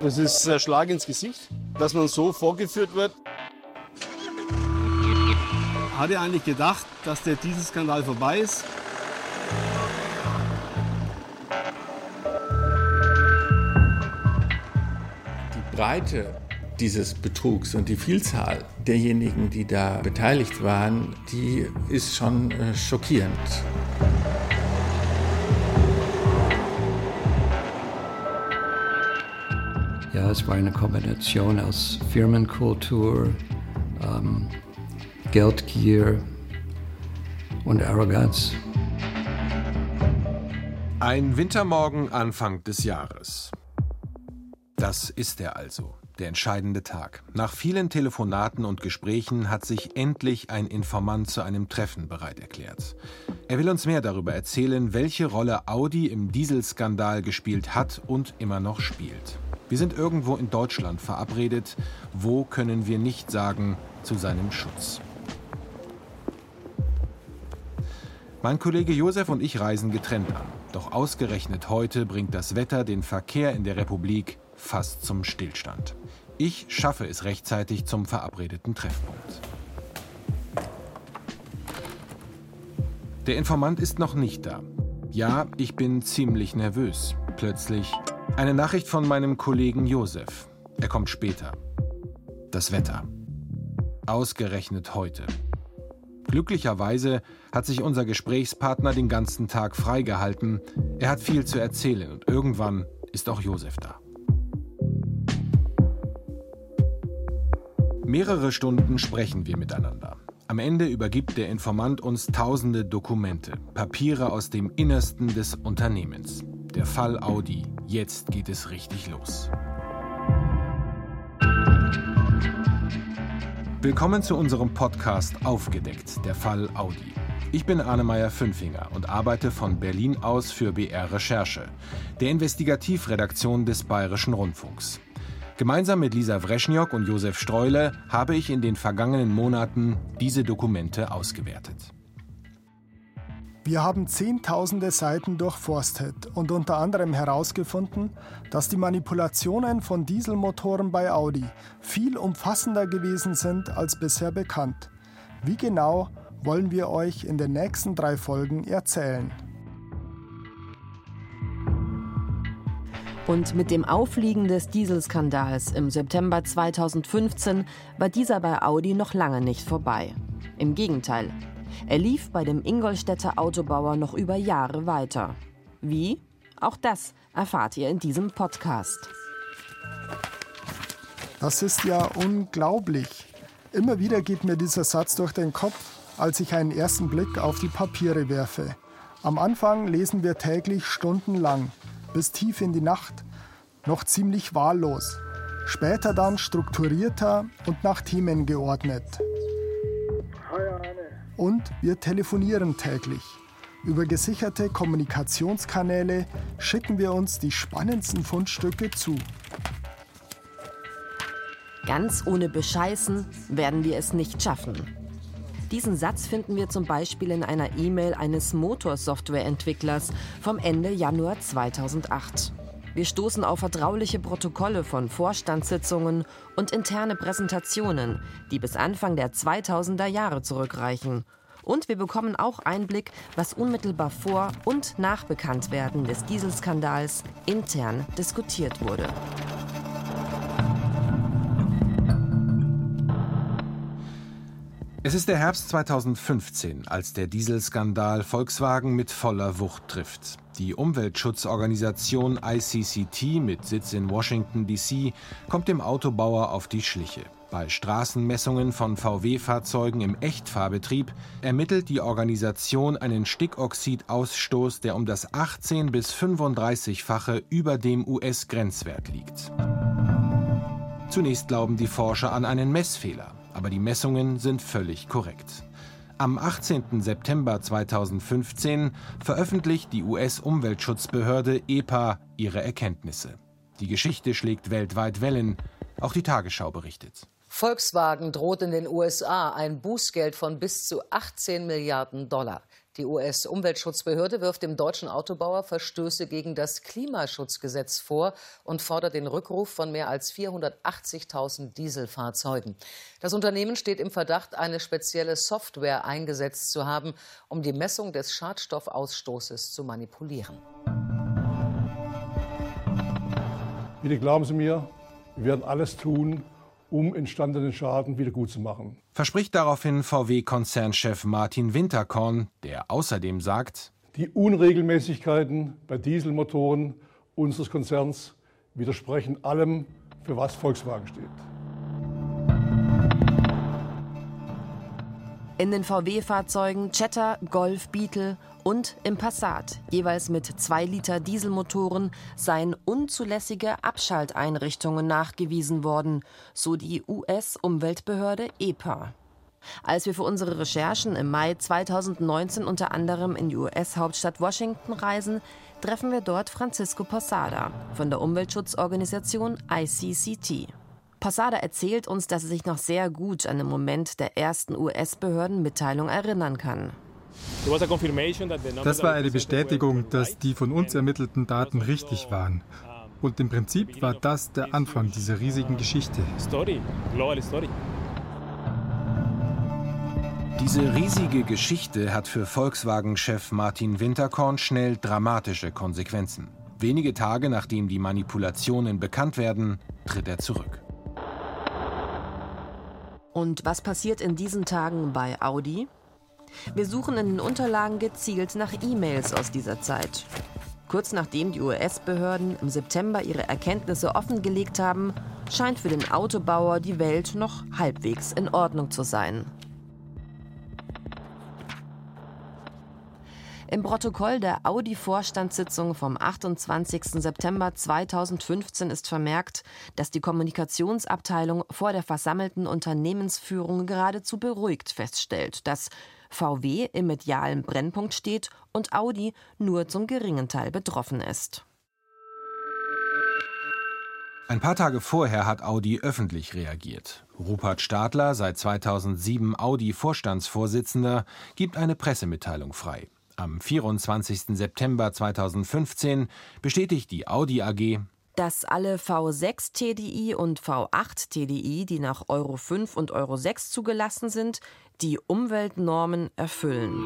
[0.00, 3.12] Das ist ein Schlag ins Gesicht, dass man so vorgeführt wird.
[5.96, 8.64] Hat er eigentlich gedacht, dass der Dieselskandal vorbei ist?
[15.54, 16.36] Die Breite
[16.78, 23.32] dieses Betrugs und die Vielzahl derjenigen, die da beteiligt waren, die ist schon äh, schockierend.
[30.36, 33.34] Es war eine Kombination aus Firmenkultur,
[34.02, 34.46] ähm,
[35.32, 36.22] Geldgier
[37.64, 38.52] und Arroganz.
[41.00, 43.50] Ein Wintermorgen Anfang des Jahres.
[44.76, 47.22] Das ist er also, der entscheidende Tag.
[47.32, 52.94] Nach vielen Telefonaten und Gesprächen hat sich endlich ein Informant zu einem Treffen bereit erklärt.
[53.48, 58.60] Er will uns mehr darüber erzählen, welche Rolle Audi im Dieselskandal gespielt hat und immer
[58.60, 59.38] noch spielt.
[59.68, 61.76] Wir sind irgendwo in Deutschland verabredet.
[62.12, 65.00] Wo können wir nicht sagen, zu seinem Schutz?
[68.42, 70.46] Mein Kollege Josef und ich reisen getrennt an.
[70.72, 75.96] Doch ausgerechnet heute bringt das Wetter den Verkehr in der Republik fast zum Stillstand.
[76.38, 79.40] Ich schaffe es rechtzeitig zum verabredeten Treffpunkt.
[83.26, 84.62] Der Informant ist noch nicht da.
[85.10, 87.16] Ja, ich bin ziemlich nervös.
[87.36, 87.92] Plötzlich
[88.34, 90.48] eine Nachricht von meinem Kollegen Josef.
[90.80, 91.52] Er kommt später.
[92.50, 93.04] Das Wetter.
[94.06, 95.24] Ausgerechnet heute.
[96.24, 100.60] Glücklicherweise hat sich unser Gesprächspartner den ganzen Tag freigehalten.
[100.98, 104.00] Er hat viel zu erzählen und irgendwann ist auch Josef da.
[108.04, 110.16] Mehrere Stunden sprechen wir miteinander.
[110.48, 116.44] Am Ende übergibt der Informant uns tausende Dokumente, Papiere aus dem Innersten des Unternehmens.
[116.74, 117.64] Der Fall Audi.
[117.88, 119.48] Jetzt geht es richtig los.
[123.80, 127.14] Willkommen zu unserem Podcast Aufgedeckt, der Fall Audi.
[127.52, 131.68] Ich bin Arnemeyer Fünfinger und arbeite von Berlin aus für BR Recherche,
[132.20, 134.98] der Investigativredaktion des Bayerischen Rundfunks.
[135.56, 141.12] Gemeinsam mit Lisa Wreschniok und Josef Streule habe ich in den vergangenen Monaten diese Dokumente
[141.12, 141.95] ausgewertet.
[143.66, 148.12] Wir haben zehntausende Seiten durchforstet und unter anderem herausgefunden,
[148.52, 151.44] dass die Manipulationen von Dieselmotoren bei Audi
[151.80, 154.88] viel umfassender gewesen sind als bisher bekannt.
[155.42, 156.10] Wie genau
[156.44, 159.32] wollen wir euch in den nächsten drei Folgen erzählen.
[163.26, 167.64] Und mit dem Aufliegen des Dieselskandals im September 2015
[167.98, 170.14] war dieser bei Audi noch lange nicht vorbei.
[170.56, 171.32] Im Gegenteil,
[171.86, 175.34] er lief bei dem Ingolstädter Autobauer noch über Jahre weiter.
[175.80, 176.20] Wie?
[176.60, 179.08] Auch das erfahrt ihr in diesem Podcast.
[181.40, 183.26] Das ist ja unglaublich.
[183.72, 185.78] Immer wieder geht mir dieser Satz durch den Kopf,
[186.16, 188.74] als ich einen ersten Blick auf die Papiere werfe.
[189.22, 191.70] Am Anfang lesen wir täglich stundenlang,
[192.14, 193.24] bis tief in die Nacht,
[193.84, 195.18] noch ziemlich wahllos.
[195.66, 199.20] Später dann strukturierter und nach Themen geordnet.
[201.36, 203.22] Und wir telefonieren täglich.
[203.84, 206.26] Über gesicherte Kommunikationskanäle
[206.58, 209.16] schicken wir uns die spannendsten Fundstücke zu.
[211.86, 214.74] Ganz ohne Bescheißen werden wir es nicht schaffen.
[215.70, 222.52] Diesen Satz finden wir zum Beispiel in einer E-Mail eines Motorsoftwareentwicklers vom Ende Januar 2008.
[222.96, 226.24] Wir stoßen auf vertrauliche Protokolle von Vorstandssitzungen
[226.56, 231.26] und interne Präsentationen, die bis Anfang der 2000er Jahre zurückreichen.
[231.62, 238.80] Und wir bekommen auch Einblick, was unmittelbar vor und nach Bekanntwerden des Dieselskandals intern diskutiert
[238.80, 239.10] wurde.
[245.06, 250.36] Es ist der Herbst 2015, als der Dieselskandal Volkswagen mit voller Wucht trifft.
[250.58, 255.12] Die Umweltschutzorganisation ICCT mit Sitz in Washington, D.C.
[255.48, 257.20] kommt dem Autobauer auf die Schliche.
[257.52, 265.92] Bei Straßenmessungen von VW-Fahrzeugen im Echtfahrbetrieb ermittelt die Organisation einen Stickoxidausstoß, der um das 18
[265.92, 269.52] bis 35-fache über dem US-Grenzwert liegt.
[271.10, 275.64] Zunächst glauben die Forscher an einen Messfehler aber die Messungen sind völlig korrekt.
[276.18, 277.00] Am 18.
[277.00, 278.92] September 2015
[279.24, 283.38] veröffentlicht die US-Umweltschutzbehörde EPA ihre Erkenntnisse.
[283.80, 285.56] Die Geschichte schlägt weltweit Wellen,
[286.00, 287.28] auch die Tagesschau berichtet.
[287.48, 292.62] Volkswagen droht in den USA ein Bußgeld von bis zu 18 Milliarden Dollar.
[292.96, 298.32] Die US-Umweltschutzbehörde wirft dem deutschen Autobauer Verstöße gegen das Klimaschutzgesetz vor
[298.64, 302.74] und fordert den Rückruf von mehr als 480.000 Dieselfahrzeugen.
[303.20, 307.12] Das Unternehmen steht im Verdacht, eine spezielle Software eingesetzt zu haben,
[307.48, 310.56] um die Messung des Schadstoffausstoßes zu manipulieren.
[314.02, 314.88] Bitte glauben Sie mir,
[315.36, 316.42] wir werden alles tun,
[316.90, 318.96] um entstandenen Schaden wieder gut zu machen.
[319.12, 326.94] Verspricht daraufhin VW-Konzernchef Martin Winterkorn, der außerdem sagt, die Unregelmäßigkeiten bei Dieselmotoren
[327.34, 328.34] unseres Konzerns
[328.74, 329.86] widersprechen allem,
[330.24, 331.55] für was Volkswagen steht.
[335.58, 342.76] In den VW-Fahrzeugen Jetta, Golf, Beetle und im Passat, jeweils mit 2 Liter Dieselmotoren, seien
[342.84, 346.22] unzulässige Abschalteinrichtungen nachgewiesen worden,
[346.52, 349.14] so die US-Umweltbehörde EPA.
[349.82, 355.40] Als wir für unsere Recherchen im Mai 2019 unter anderem in die US-Hauptstadt Washington reisen,
[355.80, 360.68] treffen wir dort Francisco Posada von der Umweltschutzorganisation ICCT.
[361.20, 366.08] Posada erzählt uns, dass er sich noch sehr gut an den Moment der ersten US-Behördenmitteilung
[366.08, 366.90] erinnern kann.
[368.84, 372.62] Das war eine Bestätigung, dass die von uns ermittelten Daten richtig waren.
[373.22, 376.20] Und im Prinzip war das der Anfang dieser riesigen Geschichte.
[380.60, 386.48] Diese riesige Geschichte hat für Volkswagen-Chef Martin Winterkorn schnell dramatische Konsequenzen.
[386.78, 390.85] Wenige Tage nachdem die Manipulationen bekannt werden, tritt er zurück.
[393.36, 395.88] Und was passiert in diesen Tagen bei Audi?
[396.74, 400.24] Wir suchen in den Unterlagen gezielt nach E-Mails aus dieser Zeit.
[400.88, 405.12] Kurz nachdem die US-Behörden im September ihre Erkenntnisse offengelegt haben,
[405.50, 409.44] scheint für den Autobauer die Welt noch halbwegs in Ordnung zu sein.
[413.76, 417.20] Im Protokoll der Audi-Vorstandssitzung vom 28.
[417.20, 419.64] September 2015 ist vermerkt,
[419.96, 425.90] dass die Kommunikationsabteilung vor der versammelten Unternehmensführung geradezu beruhigt feststellt, dass
[426.30, 431.66] VW im medialen Brennpunkt steht und Audi nur zum geringen Teil betroffen ist.
[434.48, 437.26] Ein paar Tage vorher hat Audi öffentlich reagiert.
[437.38, 441.26] Rupert Stadler, seit 2007 Audi-Vorstandsvorsitzender,
[441.56, 443.10] gibt eine Pressemitteilung frei.
[443.38, 444.56] Am 24.
[444.56, 446.28] September 2015
[446.62, 448.00] bestätigt die Audi AG,
[448.34, 454.30] dass alle V6 TDI und V8 TDI, die nach Euro 5 und Euro 6 zugelassen
[454.30, 454.60] sind,
[455.02, 457.04] die Umweltnormen erfüllen.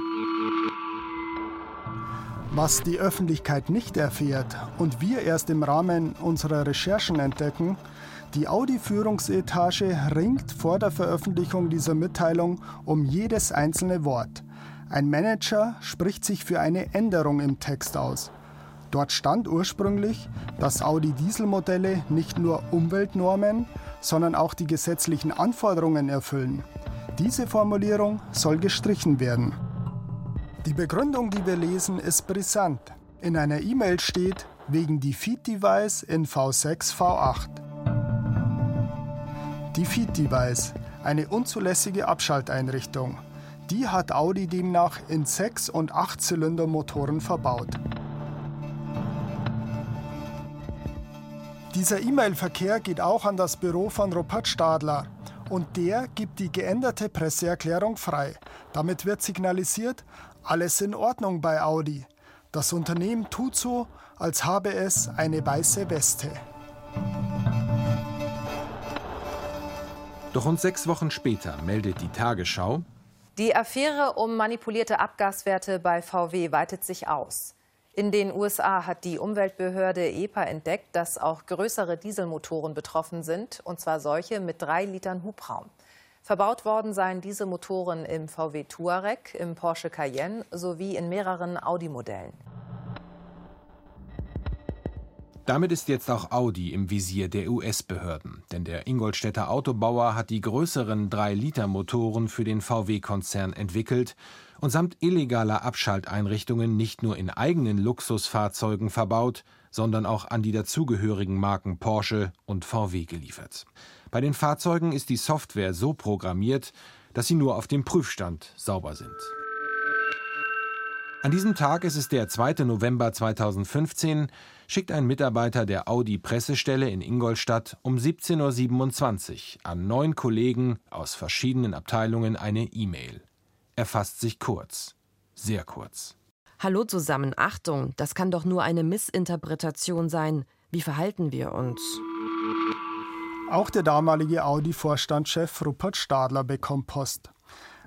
[2.53, 7.76] Was die Öffentlichkeit nicht erfährt und wir erst im Rahmen unserer Recherchen entdecken,
[8.35, 14.44] die Audi-Führungsetage ringt vor der Veröffentlichung dieser Mitteilung um jedes einzelne Wort.
[14.93, 18.33] Ein Manager spricht sich für eine Änderung im Text aus.
[18.91, 20.29] Dort stand ursprünglich,
[20.59, 23.67] dass Audi Dieselmodelle nicht nur Umweltnormen,
[24.01, 26.65] sondern auch die gesetzlichen Anforderungen erfüllen.
[27.21, 29.55] Diese Formulierung soll gestrichen werden.
[30.67, 32.81] Die Begründung, die wir lesen, ist brisant.
[33.21, 37.49] In einer E-Mail steht wegen Defeat-Device in V6, V8.
[39.77, 43.19] Defeat-Device, eine unzulässige Abschalteinrichtung.
[43.71, 47.69] Die hat Audi demnach in 6- und 8-Zylinder-Motoren verbaut.
[51.77, 55.07] Dieser E-Mail-Verkehr geht auch an das Büro von Rupert Stadler
[55.50, 58.35] und der gibt die geänderte Presseerklärung frei.
[58.73, 60.05] Damit wird signalisiert,
[60.43, 62.05] alles in Ordnung bei Audi.
[62.50, 63.87] Das Unternehmen tut so,
[64.19, 66.29] als habe es eine weiße Weste.
[70.33, 72.83] Doch rund sechs Wochen später meldet die Tagesschau,
[73.40, 77.54] die Affäre um manipulierte Abgaswerte bei VW weitet sich aus.
[77.94, 83.80] In den USA hat die Umweltbehörde EPA entdeckt, dass auch größere Dieselmotoren betroffen sind, und
[83.80, 85.70] zwar solche mit drei Litern Hubraum.
[86.20, 92.35] Verbaut worden seien diese Motoren im VW Touareg, im Porsche Cayenne sowie in mehreren Audi-Modellen.
[95.50, 100.40] Damit ist jetzt auch Audi im Visier der US-Behörden, denn der Ingolstädter Autobauer hat die
[100.40, 104.14] größeren 3-Liter-Motoren für den VW-Konzern entwickelt
[104.61, 109.42] und samt illegaler Abschalteinrichtungen nicht nur in eigenen Luxusfahrzeugen verbaut,
[109.73, 113.64] sondern auch an die dazugehörigen Marken Porsche und VW geliefert.
[114.12, 116.73] Bei den Fahrzeugen ist die Software so programmiert,
[117.12, 119.16] dass sie nur auf dem Prüfstand sauber sind.
[121.23, 122.65] An diesem Tag, es ist der 2.
[122.65, 124.29] November 2015,
[124.67, 131.15] schickt ein Mitarbeiter der Audi Pressestelle in Ingolstadt um 17.27 Uhr an neun Kollegen aus
[131.15, 133.23] verschiedenen Abteilungen eine E-Mail.
[133.77, 134.95] Er fasst sich kurz.
[135.35, 136.17] sehr kurz.
[136.59, 140.47] Hallo zusammen, Achtung, das kann doch nur eine Missinterpretation sein.
[140.71, 141.83] Wie verhalten wir uns?
[143.50, 147.31] Auch der damalige Audi-Vorstandschef Rupert Stadler bekommt Post.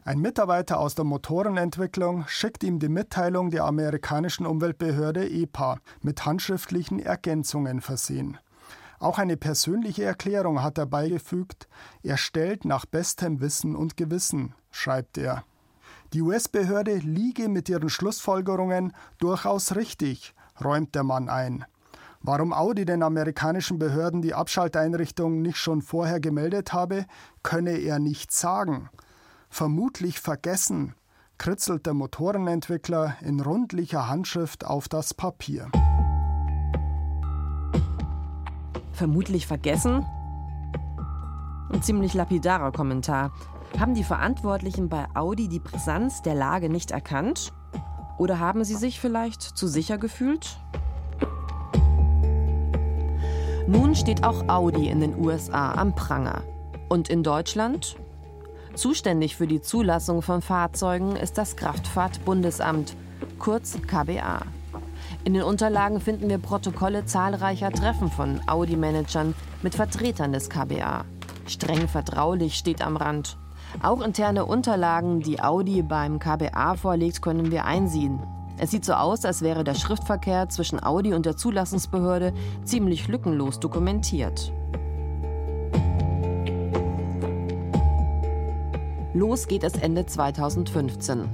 [0.06, 7.00] Ein Mitarbeiter aus der Motorenentwicklung schickt ihm die Mitteilung der amerikanischen Umweltbehörde EPA mit handschriftlichen
[7.00, 8.38] Ergänzungen versehen.
[9.00, 11.70] Auch eine persönliche Erklärung hat er beigefügt.
[12.04, 15.46] Er stellt nach bestem Wissen und Gewissen, schreibt er.
[16.12, 21.64] Die US-Behörde liege mit ihren Schlussfolgerungen durchaus richtig, räumt der Mann ein.
[22.20, 27.06] Warum Audi den amerikanischen Behörden die Abschalteinrichtung nicht schon vorher gemeldet habe,
[27.42, 28.90] könne er nicht sagen
[29.54, 30.96] vermutlich vergessen,
[31.38, 35.70] kritzelt der Motorenentwickler in rundlicher Handschrift auf das Papier.
[38.94, 40.06] Vermutlich vergessen?
[41.72, 43.32] Ein ziemlich lapidarer Kommentar.
[43.80, 47.54] Haben die Verantwortlichen bei Audi die Brisanz der Lage nicht erkannt?
[48.18, 50.58] Oder haben sie sich vielleicht zu sicher gefühlt?
[53.68, 56.42] Nun steht auch Audi in den USA am Pranger.
[56.90, 57.98] Und in Deutschland
[58.76, 62.96] Zuständig für die Zulassung von Fahrzeugen ist das Kraftfahrtbundesamt,
[63.38, 64.42] kurz KBA.
[65.24, 71.06] In den Unterlagen finden wir Protokolle zahlreicher Treffen von Audi-Managern mit Vertretern des KBA.
[71.46, 73.38] Streng vertraulich steht am Rand.
[73.82, 78.20] Auch interne Unterlagen, die Audi beim KBA vorlegt, können wir einsehen.
[78.58, 82.34] Es sieht so aus, als wäre der Schriftverkehr zwischen Audi und der Zulassungsbehörde
[82.66, 84.52] ziemlich lückenlos dokumentiert.
[89.16, 91.30] Los geht es Ende 2015.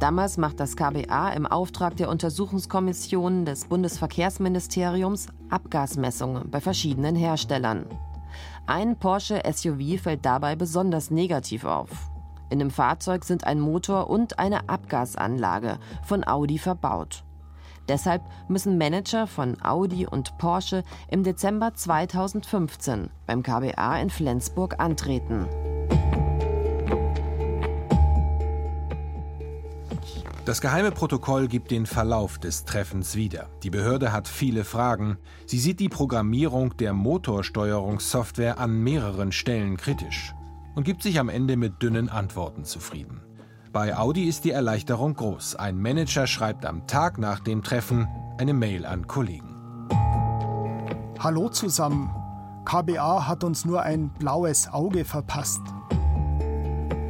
[0.00, 7.86] Damals macht das KBA im Auftrag der Untersuchungskommission des Bundesverkehrsministeriums Abgasmessungen bei verschiedenen Herstellern.
[8.66, 11.90] Ein Porsche SUV fällt dabei besonders negativ auf.
[12.48, 17.22] In dem Fahrzeug sind ein Motor und eine Abgasanlage von Audi verbaut.
[17.88, 25.46] Deshalb müssen Manager von Audi und Porsche im Dezember 2015 beim KBA in Flensburg antreten.
[30.50, 33.50] Das geheime Protokoll gibt den Verlauf des Treffens wieder.
[33.62, 35.16] Die Behörde hat viele Fragen.
[35.46, 40.34] Sie sieht die Programmierung der Motorsteuerungssoftware an mehreren Stellen kritisch
[40.74, 43.20] und gibt sich am Ende mit dünnen Antworten zufrieden.
[43.72, 45.54] Bei Audi ist die Erleichterung groß.
[45.54, 49.54] Ein Manager schreibt am Tag nach dem Treffen eine Mail an Kollegen.
[51.20, 52.10] Hallo zusammen.
[52.64, 55.62] KBA hat uns nur ein blaues Auge verpasst.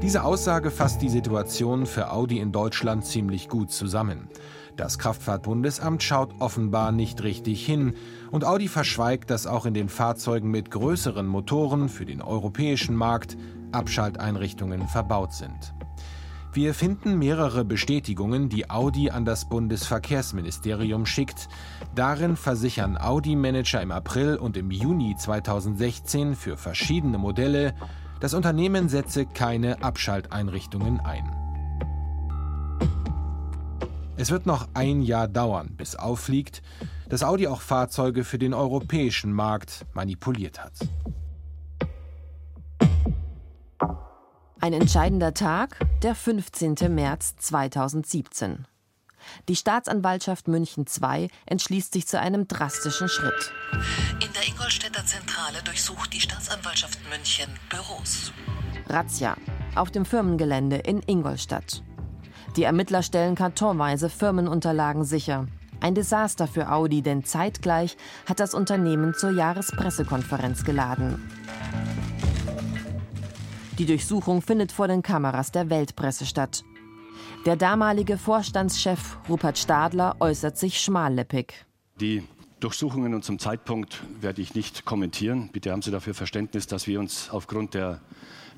[0.02, 4.28] Diese Aussage fasst die Situation für Audi in Deutschland ziemlich gut zusammen.
[4.74, 7.94] Das Kraftfahrtbundesamt schaut offenbar nicht richtig hin
[8.30, 13.36] und Audi verschweigt, dass auch in den Fahrzeugen mit größeren Motoren für den europäischen Markt
[13.72, 15.74] Abschalteinrichtungen verbaut sind.
[16.52, 21.48] Wir finden mehrere Bestätigungen, die Audi an das Bundesverkehrsministerium schickt.
[21.94, 27.74] Darin versichern Audi-Manager im April und im Juni 2016 für verschiedene Modelle,
[28.20, 31.24] das Unternehmen setze keine Abschalteinrichtungen ein.
[34.16, 36.60] Es wird noch ein Jahr dauern, bis auffliegt,
[37.08, 40.74] dass Audi auch Fahrzeuge für den europäischen Markt manipuliert hat.
[44.60, 46.94] Ein entscheidender Tag, der 15.
[46.94, 48.66] März 2017.
[49.48, 53.52] Die Staatsanwaltschaft München II entschließt sich zu einem drastischen Schritt.
[54.22, 58.32] In der Ingolstädter Zentrale durchsucht die Staatsanwaltschaft München Büros.
[58.88, 59.36] Razzia
[59.74, 61.82] auf dem Firmengelände in Ingolstadt.
[62.56, 65.46] Die Ermittler stellen kartonweise Firmenunterlagen sicher.
[65.80, 67.96] Ein Desaster für Audi, denn zeitgleich
[68.26, 71.30] hat das Unternehmen zur Jahrespressekonferenz geladen.
[73.78, 76.64] Die Durchsuchung findet vor den Kameras der Weltpresse statt.
[77.46, 81.66] Der damalige Vorstandschef Rupert Stadler äußert sich schmallippig.
[82.00, 82.22] Die
[82.60, 85.48] Durchsuchungen und zum Zeitpunkt werde ich nicht kommentieren.
[85.52, 88.00] Bitte haben Sie dafür Verständnis, dass wir uns aufgrund der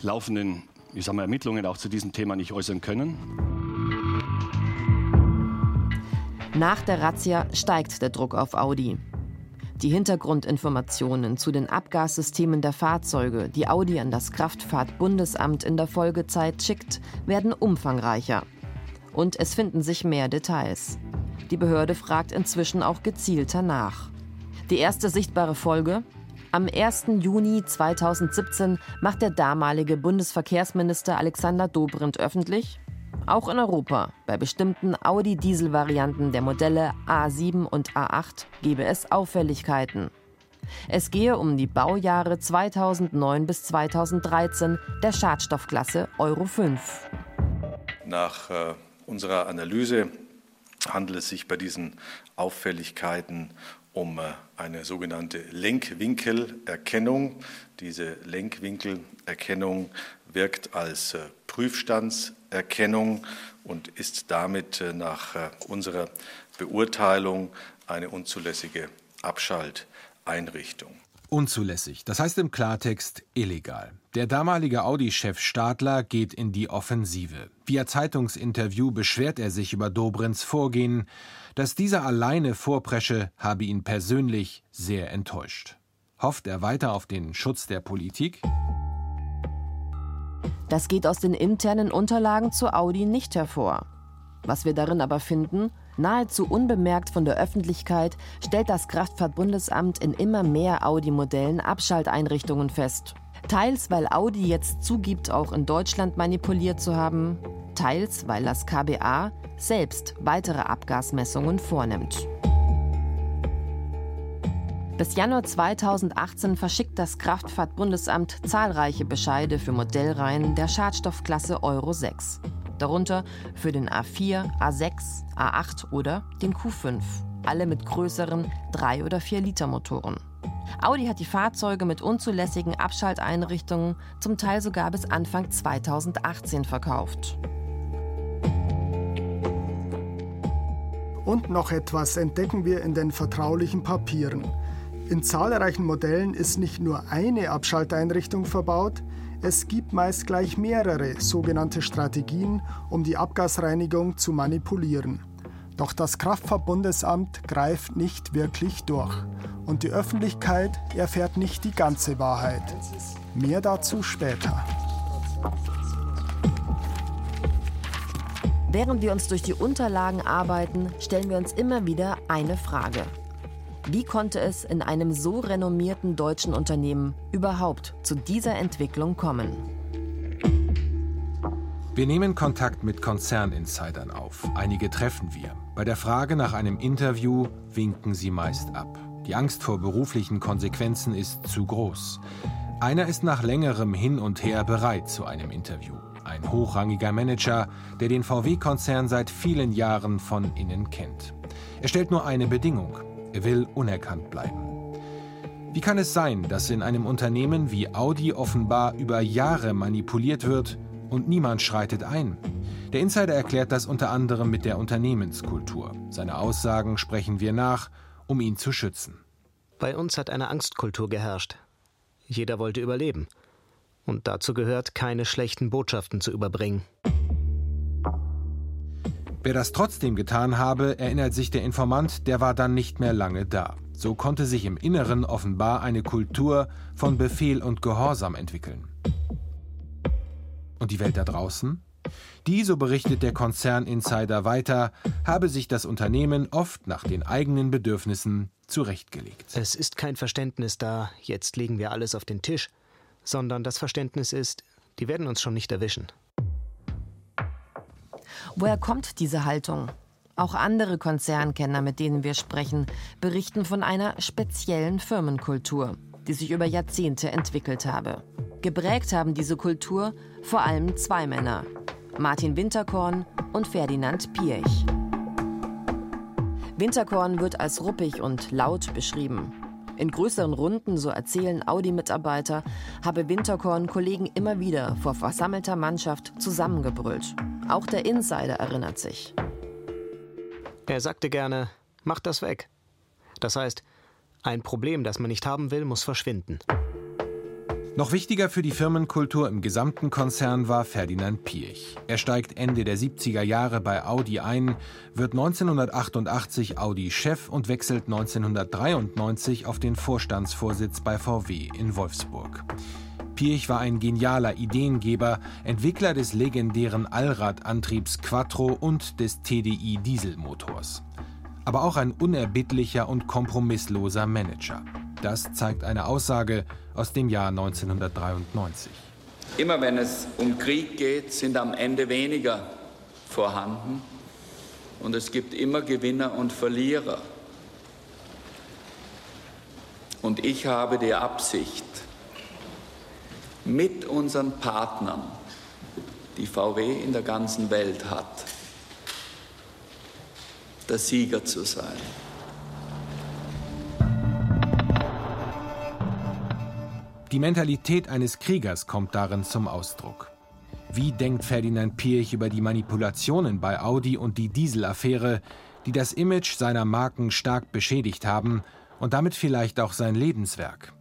[0.02, 3.16] laufenden ich sag mal, Ermittlungen auch zu diesem Thema nicht äußern können.
[6.54, 8.98] Nach der Razzia steigt der Druck auf Audi.
[9.76, 16.62] Die Hintergrundinformationen zu den Abgassystemen der Fahrzeuge, die Audi an das Kraftfahrtbundesamt in der Folgezeit
[16.62, 18.44] schickt, werden umfangreicher.
[19.12, 20.98] Und es finden sich mehr Details.
[21.50, 24.10] Die Behörde fragt inzwischen auch gezielter nach.
[24.70, 26.02] Die erste sichtbare Folge?
[26.50, 27.04] Am 1.
[27.20, 32.78] Juni 2017 macht der damalige Bundesverkehrsminister Alexander Dobrindt öffentlich,
[33.26, 40.10] auch in Europa, bei bestimmten Audi-Diesel-Varianten der Modelle A7 und A8 gebe es Auffälligkeiten.
[40.88, 47.10] Es gehe um die Baujahre 2009 bis 2013 der Schadstoffklasse Euro 5.
[48.06, 48.74] Nach äh
[49.06, 50.08] unserer Analyse
[50.88, 51.96] handelt es sich bei diesen
[52.36, 53.50] Auffälligkeiten
[53.92, 57.42] um äh, eine sogenannte Lenkwinkelerkennung.
[57.80, 59.90] Diese Lenkwinkelerkennung
[60.32, 63.26] wirkt als äh, Prüfstandserkennung
[63.64, 66.08] und ist damit äh, nach unserer
[66.58, 67.50] Beurteilung
[67.86, 68.88] eine unzulässige
[69.22, 71.01] Abschalteinrichtung.
[71.32, 73.92] Unzulässig, das heißt im Klartext illegal.
[74.14, 77.48] Der damalige Audi-Chef Stadler geht in die Offensive.
[77.64, 81.08] Via Zeitungsinterview beschwert er sich über Dobrins Vorgehen.
[81.54, 85.78] Dass dieser alleine vorpresche, habe ihn persönlich sehr enttäuscht.
[86.20, 88.42] Hofft er weiter auf den Schutz der Politik?
[90.68, 93.86] Das geht aus den internen Unterlagen zu Audi nicht hervor.
[94.44, 100.42] Was wir darin aber finden, nahezu unbemerkt von der Öffentlichkeit, stellt das Kraftfahrtbundesamt in immer
[100.42, 103.14] mehr Audi-Modellen Abschalteinrichtungen fest.
[103.48, 107.38] Teils, weil Audi jetzt zugibt, auch in Deutschland manipuliert zu haben,
[107.74, 112.26] teils, weil das KBA selbst weitere Abgasmessungen vornimmt.
[114.98, 122.40] Bis Januar 2018 verschickt das Kraftfahrtbundesamt zahlreiche Bescheide für Modellreihen der Schadstoffklasse Euro 6.
[122.82, 123.22] Darunter
[123.54, 127.00] für den A4, A6, A8 oder den Q5.
[127.46, 130.16] Alle mit größeren 3 oder 4 Liter Motoren.
[130.82, 137.38] Audi hat die Fahrzeuge mit unzulässigen Abschalteinrichtungen zum Teil sogar bis Anfang 2018 verkauft.
[141.24, 144.44] Und noch etwas entdecken wir in den vertraulichen Papieren.
[145.08, 149.04] In zahlreichen Modellen ist nicht nur eine Abschalteinrichtung verbaut,
[149.42, 155.20] es gibt meist gleich mehrere sogenannte Strategien, um die Abgasreinigung zu manipulieren.
[155.76, 159.14] Doch das Kraftverbundesamt greift nicht wirklich durch
[159.66, 162.62] und die Öffentlichkeit erfährt nicht die ganze Wahrheit.
[163.34, 164.64] Mehr dazu später.
[168.70, 173.02] Während wir uns durch die Unterlagen arbeiten, stellen wir uns immer wieder eine Frage.
[173.88, 179.50] Wie konnte es in einem so renommierten deutschen Unternehmen überhaupt zu dieser Entwicklung kommen?
[181.94, 184.48] Wir nehmen Kontakt mit Konzerninsidern auf.
[184.54, 185.56] Einige treffen wir.
[185.74, 188.98] Bei der Frage nach einem Interview winken sie meist ab.
[189.26, 192.20] Die Angst vor beruflichen Konsequenzen ist zu groß.
[192.80, 195.94] Einer ist nach längerem Hin und Her bereit zu einem Interview.
[196.24, 197.68] Ein hochrangiger Manager,
[198.00, 201.34] der den VW-Konzern seit vielen Jahren von innen kennt.
[201.80, 203.11] Er stellt nur eine Bedingung.
[203.32, 204.94] Er will unerkannt bleiben.
[205.72, 210.78] Wie kann es sein, dass in einem Unternehmen wie Audi offenbar über Jahre manipuliert wird
[211.08, 212.36] und niemand schreitet ein?
[212.92, 215.92] Der Insider erklärt das unter anderem mit der Unternehmenskultur.
[216.10, 217.90] Seine Aussagen sprechen wir nach
[218.26, 219.18] um ihn zu schützen.
[219.78, 221.56] Bei uns hat eine Angstkultur geherrscht.
[222.26, 223.28] Jeder wollte überleben.
[224.04, 226.82] Und dazu gehört, keine schlechten Botschaften zu überbringen.
[229.44, 233.44] Wer das trotzdem getan habe, erinnert sich der Informant, der war dann nicht mehr lange
[233.44, 233.74] da.
[233.92, 238.86] So konnte sich im Inneren offenbar eine Kultur von Befehl und Gehorsam entwickeln.
[240.78, 241.82] Und die Welt da draußen?
[242.46, 244.92] Die, so berichtet der Konzerninsider weiter,
[245.26, 249.46] habe sich das Unternehmen oft nach den eigenen Bedürfnissen zurechtgelegt.
[249.54, 252.68] Es ist kein Verständnis da, jetzt legen wir alles auf den Tisch,
[253.24, 254.62] sondern das Verständnis ist,
[255.00, 256.06] die werden uns schon nicht erwischen.
[258.56, 259.88] Woher kommt diese Haltung?
[260.36, 262.86] Auch andere Konzernkenner, mit denen wir sprechen,
[263.20, 268.22] berichten von einer speziellen Firmenkultur, die sich über Jahrzehnte entwickelt habe.
[268.62, 271.64] Geprägt haben diese Kultur vor allem zwei Männer,
[272.18, 274.86] Martin Winterkorn und Ferdinand Piech.
[276.76, 279.52] Winterkorn wird als ruppig und laut beschrieben.
[280.02, 282.64] In größeren Runden, so erzählen Audi-Mitarbeiter,
[283.04, 287.36] habe Winterkorn Kollegen immer wieder vor versammelter Mannschaft zusammengebrüllt.
[287.68, 289.32] Auch der Insider erinnert sich.
[290.88, 291.70] Er sagte gerne,
[292.02, 292.68] macht das weg.
[293.38, 293.84] Das heißt,
[294.42, 296.58] ein Problem, das man nicht haben will, muss verschwinden.
[297.94, 301.96] Noch wichtiger für die Firmenkultur im gesamten Konzern war Ferdinand Piech.
[302.06, 304.76] Er steigt Ende der 70er Jahre bei Audi ein,
[305.14, 312.64] wird 1988 Audi-Chef und wechselt 1993 auf den Vorstandsvorsitz bei VW in Wolfsburg.
[313.34, 321.02] Piech war ein genialer Ideengeber, Entwickler des legendären Allradantriebs Quattro und des TDI-Dieselmotors.
[321.66, 324.82] Aber auch ein unerbittlicher und kompromissloser Manager.
[325.22, 328.90] Das zeigt eine Aussage aus dem Jahr 1993.
[329.56, 332.66] Immer wenn es um Krieg geht, sind am Ende weniger
[333.28, 334.02] vorhanden
[334.98, 337.18] und es gibt immer Gewinner und Verlierer.
[340.22, 341.84] Und ich habe die Absicht,
[343.64, 345.22] mit unseren Partnern,
[346.36, 348.44] die VW in der ganzen Welt hat,
[350.88, 351.96] der Sieger zu sein.
[357.32, 360.30] Die Mentalität eines Kriegers kommt darin zum Ausdruck.
[360.92, 365.40] Wie denkt Ferdinand Pirch über die Manipulationen bei Audi und die Dieselaffäre,
[365.86, 368.62] die das Image seiner Marken stark beschädigt haben
[369.00, 370.92] und damit vielleicht auch sein Lebenswerk?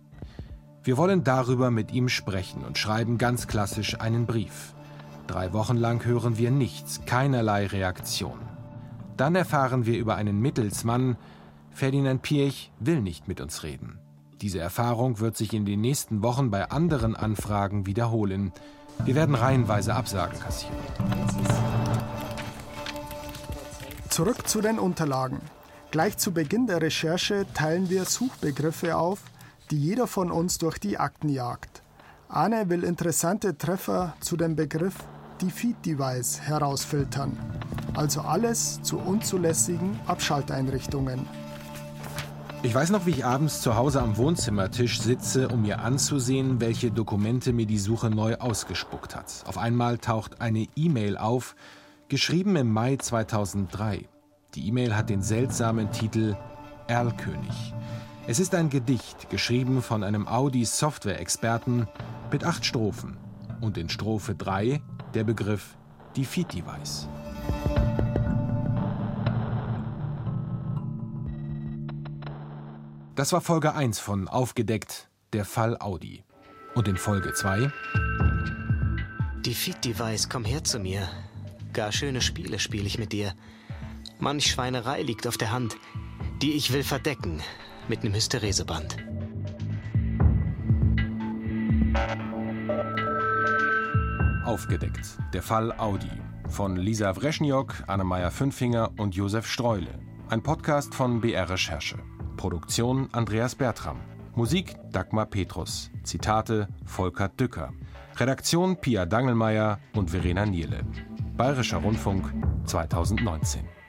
[0.85, 4.73] Wir wollen darüber mit ihm sprechen und schreiben ganz klassisch einen Brief.
[5.27, 8.39] Drei Wochen lang hören wir nichts, keinerlei Reaktion.
[9.17, 11.17] Dann erfahren wir über einen Mittelsmann.
[11.71, 14.00] Ferdinand Pirch will nicht mit uns reden.
[14.41, 18.51] Diese Erfahrung wird sich in den nächsten Wochen bei anderen Anfragen wiederholen.
[19.06, 20.75] Wir werden reihenweise Absagen kassieren.
[24.10, 25.39] Zurück zu den Unterlagen.
[25.91, 29.19] Gleich zu Beginn der Recherche teilen wir Suchbegriffe auf,
[29.69, 31.84] die jeder von uns durch die Akten jagt.
[32.27, 34.95] Arne will interessante Treffer zu dem Begriff
[35.41, 37.38] Defeat-Device herausfiltern,
[37.93, 41.25] also alles zu unzulässigen Abschalteinrichtungen.
[42.63, 46.91] Ich weiß noch, wie ich abends zu Hause am Wohnzimmertisch sitze, um mir anzusehen, welche
[46.91, 49.43] Dokumente mir die Suche neu ausgespuckt hat.
[49.47, 51.56] Auf einmal taucht eine E-Mail auf,
[52.08, 54.08] geschrieben im Mai 2003.
[54.54, 56.38] Die E-Mail hat den seltsamen Titel
[56.86, 57.74] Erlkönig.
[58.28, 61.88] Es ist ein Gedicht, geschrieben von einem Audi-Software-Experten
[62.32, 63.17] mit acht Strophen.
[63.60, 64.80] Und in Strophe 3
[65.15, 65.76] der Begriff
[66.15, 67.10] Defeat-Device.
[73.13, 76.24] Das war Folge 1 von Aufgedeckt, der Fall Audi.
[76.76, 77.69] Und in Folge 2
[79.45, 81.10] Defeat-Device, komm her zu mir.
[81.74, 83.34] Gar schöne Spiele spiele ich mit dir.
[84.19, 85.76] Manch Schweinerei liegt auf der Hand,
[86.41, 87.41] die ich will verdecken
[87.89, 88.95] mit nem Hystereseband.
[94.45, 96.12] Aufgedeckt, der Fall Audi.
[96.47, 100.00] Von Lisa Wreschniok, Annemeier Fünfinger und Josef Streule.
[100.30, 102.00] Ein Podcast von BR Recherche.
[102.41, 103.99] Produktion Andreas Bertram.
[104.34, 105.91] Musik Dagmar Petrus.
[106.04, 107.71] Zitate Volker Dücker.
[108.17, 110.82] Redaktion Pia Dangelmeier und Verena Nierle.
[111.38, 112.34] Bayerischer Rundfunk
[112.65, 113.80] 2019.